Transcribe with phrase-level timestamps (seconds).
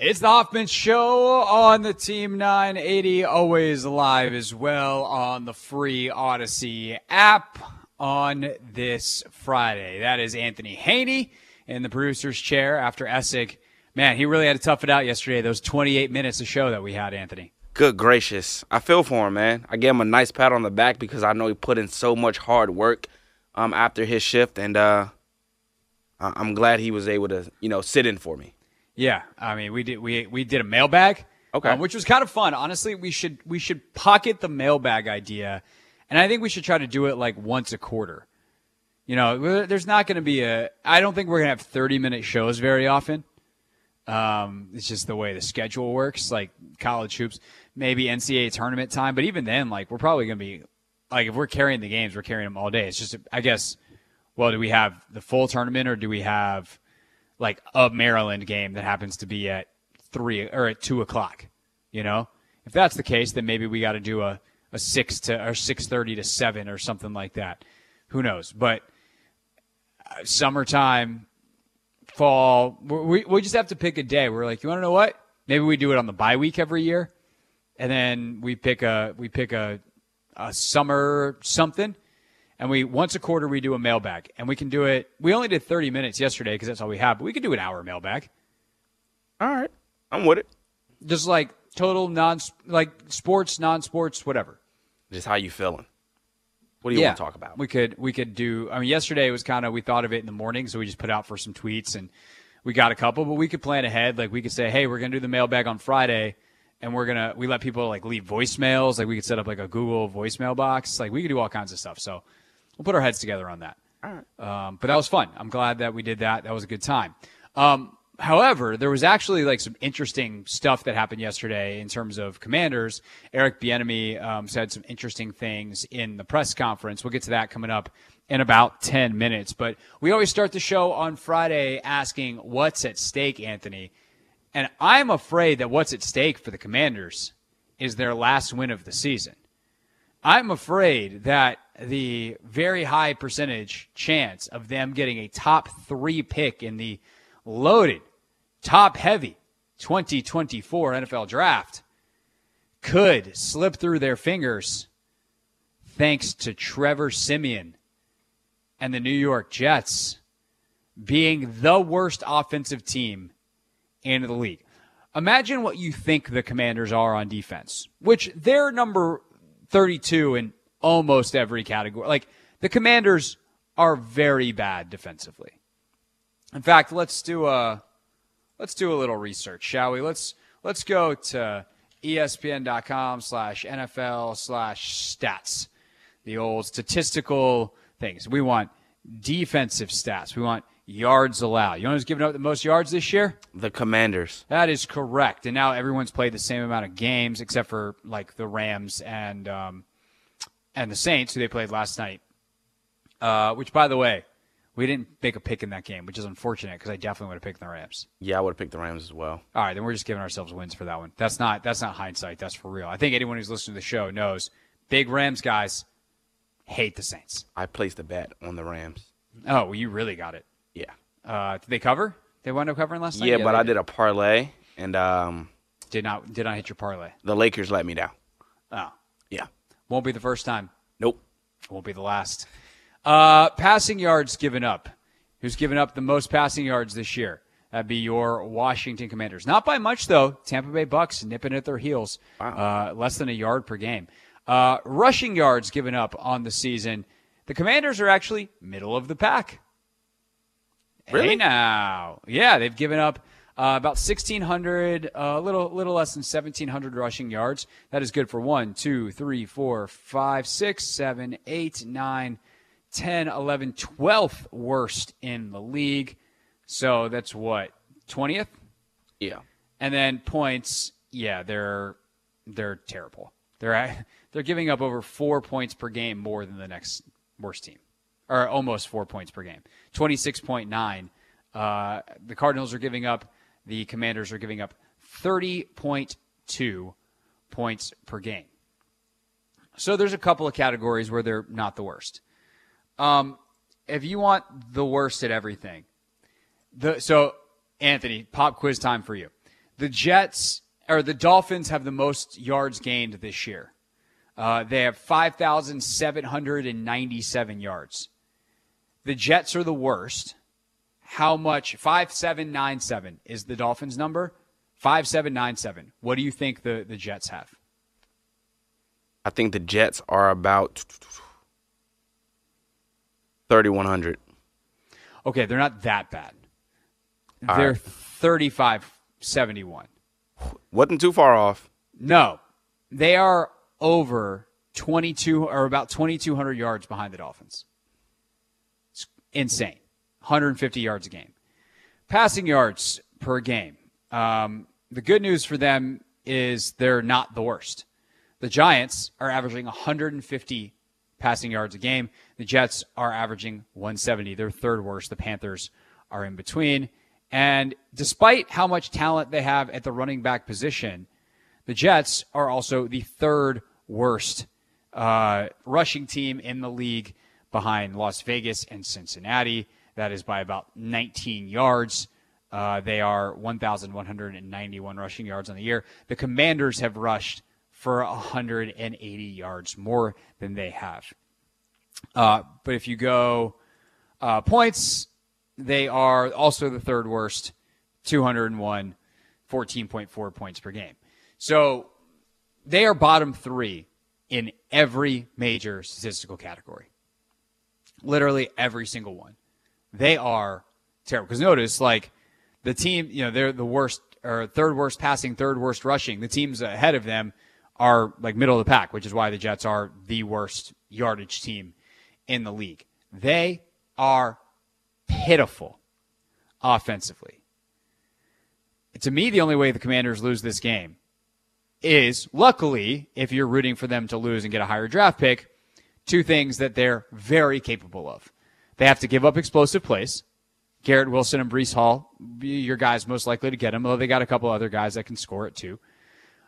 [0.00, 6.06] It's the Hoffman Show on the Team 980, always live as well on the free
[6.06, 7.58] Audacy app
[7.98, 9.98] on this Friday.
[9.98, 11.32] That is Anthony Haney
[11.66, 13.56] in the producer's chair after Essig.
[13.96, 16.84] Man, he really had to tough it out yesterday, those 28 minutes of show that
[16.84, 17.52] we had, Anthony.
[17.74, 18.64] Good gracious.
[18.70, 19.66] I feel for him, man.
[19.68, 21.88] I gave him a nice pat on the back because I know he put in
[21.88, 23.08] so much hard work
[23.56, 25.08] um, after his shift, and uh,
[26.20, 28.54] I'm glad he was able to, you know, sit in for me.
[28.98, 31.24] Yeah, I mean, we did we we did a mailbag,
[31.54, 32.52] okay, um, which was kind of fun.
[32.52, 35.62] Honestly, we should we should pocket the mailbag idea,
[36.10, 38.26] and I think we should try to do it like once a quarter.
[39.06, 40.70] You know, there's not going to be a.
[40.84, 43.22] I don't think we're going to have 30 minute shows very often.
[44.08, 46.32] Um, it's just the way the schedule works.
[46.32, 47.38] Like college hoops,
[47.76, 50.62] maybe NCAA tournament time, but even then, like we're probably going to be
[51.12, 52.88] like if we're carrying the games, we're carrying them all day.
[52.88, 53.76] It's just, I guess.
[54.34, 56.80] Well, do we have the full tournament or do we have?
[57.38, 59.68] Like a Maryland game that happens to be at
[60.12, 61.46] three or at two o'clock.
[61.90, 62.28] You know,
[62.66, 64.40] if that's the case, then maybe we got to do a,
[64.72, 67.64] a six to or six thirty to seven or something like that.
[68.08, 68.52] Who knows?
[68.52, 68.82] But
[70.10, 71.26] uh, summertime,
[72.06, 74.28] fall, we we just have to pick a day.
[74.28, 75.18] We're like, you want to know what?
[75.46, 77.10] Maybe we do it on the bye week every year,
[77.78, 79.80] and then we pick a we pick a
[80.36, 81.96] a summer something
[82.58, 85.10] and we once a quarter we do a mailbag, and we can do it.
[85.20, 87.52] We only did 30 minutes yesterday because that's all we have, but we could do
[87.52, 88.28] an hour mailbag.
[89.40, 89.70] All right,
[90.10, 90.46] I'm with it.
[91.04, 94.58] Just like total non like sports, non sports, whatever.
[95.12, 95.86] Just how you feeling?
[96.82, 97.58] What do you yeah, want to talk about?
[97.58, 98.68] We could we could do.
[98.70, 100.86] I mean, yesterday was kind of we thought of it in the morning, so we
[100.86, 102.08] just put out for some tweets and
[102.64, 104.18] we got a couple, but we could plan ahead.
[104.18, 106.36] Like we could say, hey, we're gonna do the mailbag on Friday
[106.80, 109.58] and we're gonna we let people like leave voicemails like we could set up like
[109.58, 112.22] a google voicemail box like we could do all kinds of stuff so
[112.78, 113.76] we'll put our heads together on that.
[114.02, 114.24] Right.
[114.38, 115.28] Um, but that was fun.
[115.36, 116.44] I'm glad that we did that.
[116.44, 117.14] That was a good time.
[117.56, 122.38] Um, however, there was actually like some interesting stuff that happened yesterday in terms of
[122.40, 123.02] commanders.
[123.32, 127.02] Eric Bieniemy um, said some interesting things in the press conference.
[127.02, 127.90] We'll get to that coming up
[128.28, 129.52] in about 10 minutes.
[129.52, 133.90] But we always start the show on Friday asking what's at stake, Anthony.
[134.54, 137.32] And I'm afraid that what's at stake for the commanders
[137.78, 139.34] is their last win of the season.
[140.22, 146.62] I'm afraid that the very high percentage chance of them getting a top three pick
[146.62, 146.98] in the
[147.44, 148.02] loaded,
[148.62, 149.36] top heavy
[149.78, 151.82] 2024 NFL draft
[152.82, 154.88] could slip through their fingers
[155.86, 157.76] thanks to Trevor Siemian
[158.80, 160.18] and the New York Jets
[161.02, 163.30] being the worst offensive team
[164.02, 164.64] in the league.
[165.14, 169.22] Imagine what you think the commanders are on defense, which they're number
[169.70, 172.08] 32 in almost every category.
[172.08, 172.28] Like
[172.60, 173.36] the Commanders
[173.76, 175.52] are very bad defensively.
[176.54, 177.82] In fact, let's do a
[178.58, 180.00] let's do a little research, shall we?
[180.00, 181.66] Let's let's go to
[182.02, 185.68] ESPN.com slash NFL slash stats.
[186.24, 188.28] The old statistical things.
[188.28, 188.70] We want
[189.20, 190.36] defensive stats.
[190.36, 191.74] We want yards allowed.
[191.74, 193.38] You know who's giving up the most yards this year?
[193.54, 194.44] The Commanders.
[194.48, 195.46] That is correct.
[195.46, 199.48] And now everyone's played the same amount of games, except for like the Rams and
[199.48, 199.84] um,
[200.78, 202.20] and the Saints, who they played last night.
[203.20, 204.24] Uh, which, by the way,
[204.76, 207.34] we didn't make a pick in that game, which is unfortunate because I definitely would
[207.34, 208.06] have picked the Rams.
[208.20, 209.42] Yeah, I would have picked the Rams as well.
[209.54, 211.10] All right, then we're just giving ourselves wins for that one.
[211.16, 212.38] That's not that's not hindsight.
[212.38, 212.86] That's for real.
[212.86, 214.50] I think anyone who's listening to the show knows
[214.88, 215.84] big Rams guys
[216.64, 217.44] hate the Saints.
[217.56, 219.04] I placed a bet on the Rams.
[219.48, 220.46] Oh, well, you really got it.
[220.74, 220.92] Yeah.
[221.24, 222.14] Uh, did they cover?
[222.44, 223.30] They wound up covering last night.
[223.30, 223.68] Yeah, but I did.
[223.68, 225.48] did a parlay and um,
[225.90, 227.10] did not did not hit your parlay.
[227.24, 228.10] The Lakers let me down.
[228.70, 228.92] Oh,
[229.28, 229.46] yeah.
[229.88, 230.70] Won't be the first time.
[231.00, 231.22] Nope.
[231.70, 232.46] Won't be the last.
[233.04, 234.88] Uh, passing yards given up.
[235.40, 237.40] Who's given up the most passing yards this year?
[237.70, 239.46] That'd be your Washington Commanders.
[239.46, 240.32] Not by much though.
[240.44, 242.18] Tampa Bay Bucks nipping at their heels.
[242.40, 242.90] Wow.
[242.90, 244.08] Uh, less than a yard per game.
[244.46, 247.04] Uh, rushing yards given up on the season.
[247.46, 249.60] The Commanders are actually middle of the pack.
[251.12, 251.28] Really?
[251.28, 253.20] Hey now, yeah, they've given up
[253.58, 257.66] uh, about 1,600, a uh, little little less than 1,700 rushing yards.
[257.90, 262.38] That is good for one, two, three, four, five, six, seven, eight, nine,
[262.92, 266.16] 10, 11, 12th worst in the league.
[266.66, 267.70] So that's what
[268.08, 268.46] 20th.
[269.18, 269.40] Yeah.
[269.80, 271.96] And then points, yeah, they're
[272.46, 273.32] they're terrible.
[273.58, 277.02] They're they're giving up over four points per game more than the next
[277.40, 277.78] worst team
[278.28, 279.62] or almost four points per game.
[279.94, 281.08] 26.9.
[281.54, 283.32] Uh, the Cardinals are giving up,
[283.68, 284.74] the Commanders are giving up
[285.22, 286.94] 30.2
[287.50, 288.44] points per game.
[289.76, 292.20] So there's a couple of categories where they're not the worst.
[292.98, 293.38] Um,
[293.86, 295.84] if you want the worst at everything,
[296.76, 297.34] the so
[297.80, 299.30] Anthony, pop quiz time for you.
[299.78, 303.72] The Jets or the Dolphins have the most yards gained this year.
[304.36, 308.08] Uh, they have 5,797 yards.
[309.04, 310.34] The Jets are the worst.
[311.10, 311.74] How much?
[311.76, 314.34] 5797 is the Dolphins number.
[314.74, 315.92] 5797.
[316.00, 317.54] What do you think the, the Jets have?
[319.24, 320.84] I think the Jets are about
[323.48, 324.18] 3,100.
[325.24, 326.32] Okay, they're not that bad.
[327.48, 327.80] All they're right.
[327.80, 329.86] 3571.
[330.70, 331.70] Wasn't too far off.
[331.98, 332.38] No,
[332.92, 333.50] they are
[333.80, 337.64] over 22 or about 2,200 yards behind the Dolphins.
[338.92, 339.78] It's insane.
[340.20, 341.32] 150 yards a game.
[342.08, 343.76] Passing yards per game.
[344.10, 347.84] Um, the good news for them is they're not the worst.
[348.40, 350.74] The Giants are averaging 150
[351.18, 352.10] passing yards a game.
[352.36, 354.34] The Jets are averaging 170.
[354.34, 355.10] They're third worst.
[355.10, 355.70] The Panthers
[356.10, 356.88] are in between.
[357.30, 361.06] And despite how much talent they have at the running back position,
[361.66, 364.46] the Jets are also the third worst
[364.92, 367.14] uh, rushing team in the league
[367.52, 369.68] behind Las Vegas and Cincinnati.
[369.98, 372.06] That is by about 19 yards.
[372.52, 375.84] Uh, they are 1,191 rushing yards on the year.
[376.06, 377.42] The Commanders have rushed
[377.72, 381.04] for 180 yards more than they have.
[382.14, 383.56] Uh, but if you go
[384.20, 385.08] uh, points,
[385.56, 387.50] they are also the third worst,
[388.04, 388.94] 201,
[389.50, 390.94] 14.4 points per game.
[391.38, 391.88] So
[392.64, 393.88] they are bottom three
[394.30, 396.86] in every major statistical category.
[398.04, 399.34] Literally every single one.
[399.92, 400.64] They are
[401.06, 401.28] terrible.
[401.28, 402.10] Because notice, like,
[402.64, 406.20] the team, you know, they're the worst or third worst passing, third worst rushing.
[406.20, 407.32] The teams ahead of them
[407.76, 411.40] are like middle of the pack, which is why the Jets are the worst yardage
[411.42, 411.74] team
[412.26, 412.84] in the league.
[413.12, 413.62] They
[413.96, 414.38] are
[415.06, 415.78] pitiful
[416.62, 417.40] offensively.
[419.00, 420.96] To me, the only way the Commanders lose this game
[421.80, 425.46] is luckily, if you're rooting for them to lose and get a higher draft pick,
[426.04, 428.32] two things that they're very capable of.
[428.78, 430.24] They have to give up explosive plays.
[430.84, 434.22] Garrett Wilson and Breece Hall, your guys most likely to get them, although they got
[434.22, 435.78] a couple other guys that can score it too.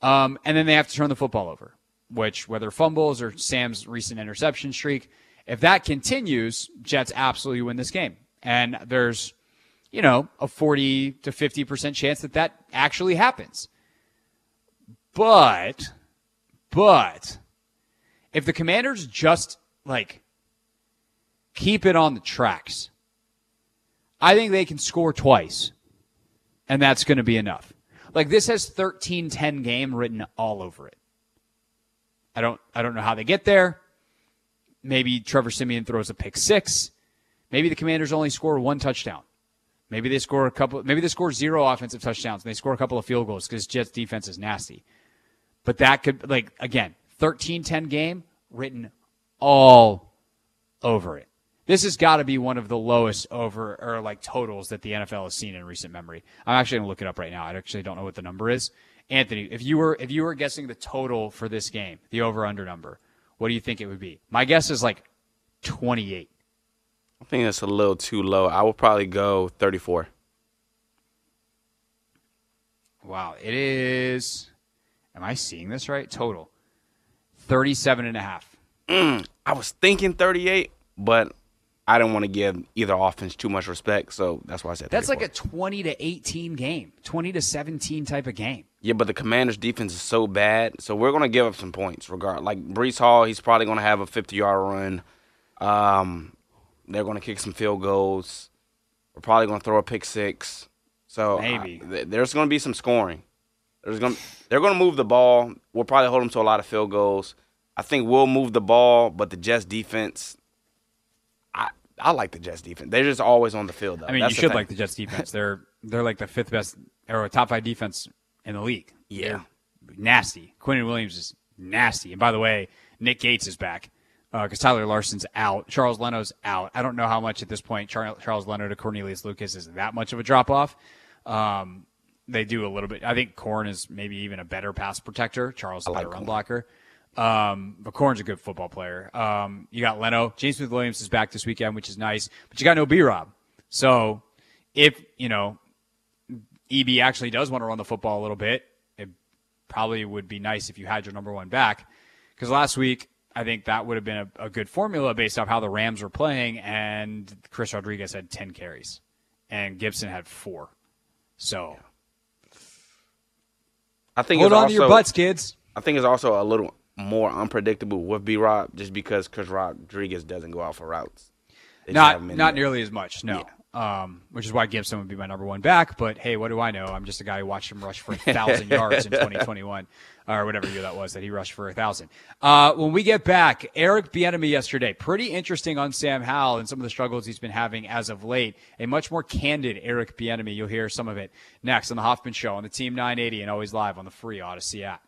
[0.00, 1.74] Um, and then they have to turn the football over,
[2.08, 5.10] which whether fumbles or Sam's recent interception streak,
[5.46, 8.16] if that continues, Jets absolutely win this game.
[8.42, 9.34] And there's,
[9.90, 13.68] you know, a 40 to 50% chance that that actually happens.
[15.14, 15.82] But,
[16.70, 17.38] but,
[18.32, 20.22] if the commanders just like
[21.54, 22.90] keep it on the tracks,
[24.20, 25.72] I think they can score twice,
[26.68, 27.72] and that's going to be enough.
[28.14, 30.96] Like this has 13-10 game written all over it.
[32.34, 33.80] I don't I don't know how they get there.
[34.82, 36.90] Maybe Trevor Siemian throws a pick six.
[37.50, 39.22] Maybe the Commanders only score one touchdown.
[39.90, 40.82] Maybe they score a couple.
[40.82, 43.66] Maybe they score zero offensive touchdowns and they score a couple of field goals because
[43.66, 44.84] Jets defense is nasty.
[45.64, 48.90] But that could like again 13-10 game written
[49.38, 50.14] all
[50.82, 51.28] over it.
[51.66, 54.92] This has got to be one of the lowest over or like totals that the
[54.92, 56.24] NFL has seen in recent memory.
[56.46, 57.44] I'm actually going to look it up right now.
[57.44, 58.70] I actually don't know what the number is.
[59.10, 62.46] Anthony, if you were if you were guessing the total for this game, the over
[62.46, 62.98] under number,
[63.38, 64.20] what do you think it would be?
[64.30, 65.04] My guess is like
[65.62, 66.30] 28.
[67.20, 68.46] I think that's a little too low.
[68.46, 70.08] I would probably go 34.
[73.04, 74.52] Wow, it is
[75.14, 76.10] Am I seeing this right?
[76.10, 76.50] Total
[77.40, 78.56] 37 and a half.
[78.88, 81.32] Mm, I was thinking 38, but
[81.86, 84.90] I didn't want to give either offense too much respect, so that's why I said
[84.90, 84.98] 34.
[84.98, 88.64] That's like a 20 to 18 game, 20 to 17 type of game.
[88.80, 92.08] Yeah, but the Commanders' defense is so bad, so we're gonna give up some points.
[92.08, 95.02] Regard like Breece Hall, he's probably gonna have a 50-yard run.
[95.60, 96.36] Um,
[96.88, 98.50] they're gonna kick some field goals.
[99.14, 100.68] We're probably gonna throw a pick six.
[101.06, 101.80] So Maybe.
[101.84, 103.22] I- th- there's gonna be some scoring.
[103.84, 104.16] There's gonna
[104.48, 105.52] they're gonna move the ball.
[105.72, 107.34] We'll probably hold them to a lot of field goals.
[107.76, 110.36] I think we'll move the ball, but the Jets defense.
[111.98, 112.90] I like the Jets defense.
[112.90, 114.00] They're just always on the field.
[114.00, 114.06] Though.
[114.06, 114.56] I mean, That's you should thing.
[114.56, 115.30] like the Jets defense.
[115.30, 116.76] They're they're like the fifth best
[117.08, 118.08] or top five defense
[118.44, 118.92] in the league.
[119.08, 119.40] Yeah.
[119.82, 120.54] They're nasty.
[120.60, 122.12] Quinnen Williams is nasty.
[122.12, 122.68] And by the way,
[123.00, 123.90] Nick Gates is back
[124.32, 125.68] because Tyler Larsen's out.
[125.68, 126.70] Charles Leno's out.
[126.74, 129.66] I don't know how much at this point Char- Charles Leno to Cornelius Lucas is
[129.72, 130.76] that much of a drop off.
[131.26, 131.86] Um,
[132.28, 133.04] they do a little bit.
[133.04, 135.52] I think Corn is maybe even a better pass protector.
[135.52, 136.66] Charles is a like better run blocker.
[137.16, 139.14] Um, but Corn's a good football player.
[139.14, 140.32] Um, you got Leno.
[140.36, 142.28] James Smith Williams is back this weekend, which is nice.
[142.48, 143.28] But you got no B Rob.
[143.68, 144.22] So
[144.74, 145.58] if, you know,
[146.70, 148.64] EB actually does want to run the football a little bit,
[148.96, 149.08] it
[149.68, 151.86] probably would be nice if you had your number one back.
[152.34, 155.48] Because last week, I think that would have been a, a good formula based off
[155.48, 159.00] how the Rams were playing, and Chris Rodriguez had 10 carries,
[159.50, 160.70] and Gibson had four.
[161.36, 161.76] So
[164.16, 165.56] I think Hold it's on also, to your butts, kids.
[165.74, 170.24] I think it's also a little more unpredictable with B Rob just because Chris Rodriguez
[170.24, 171.30] doesn't go out for routes.
[171.86, 172.62] They just have him Not not there.
[172.64, 173.44] nearly as much, no.
[173.74, 175.96] Um, which is why Gibson would be my number one back.
[175.96, 176.84] But hey, what do I know?
[176.84, 179.86] I'm just a guy who watched him rush for a thousand yards in 2021
[180.28, 182.10] or whatever year that was that he rushed for a thousand.
[182.42, 186.80] Uh, when we get back, Eric Bieniemy yesterday, pretty interesting on Sam Howell and some
[186.80, 188.56] of the struggles he's been having as of late.
[188.78, 190.54] A much more candid Eric Bieniemy.
[190.54, 191.32] You'll hear some of it
[191.62, 194.38] next on the Hoffman Show on the Team 980 and always live on the free
[194.40, 195.00] Audacy app.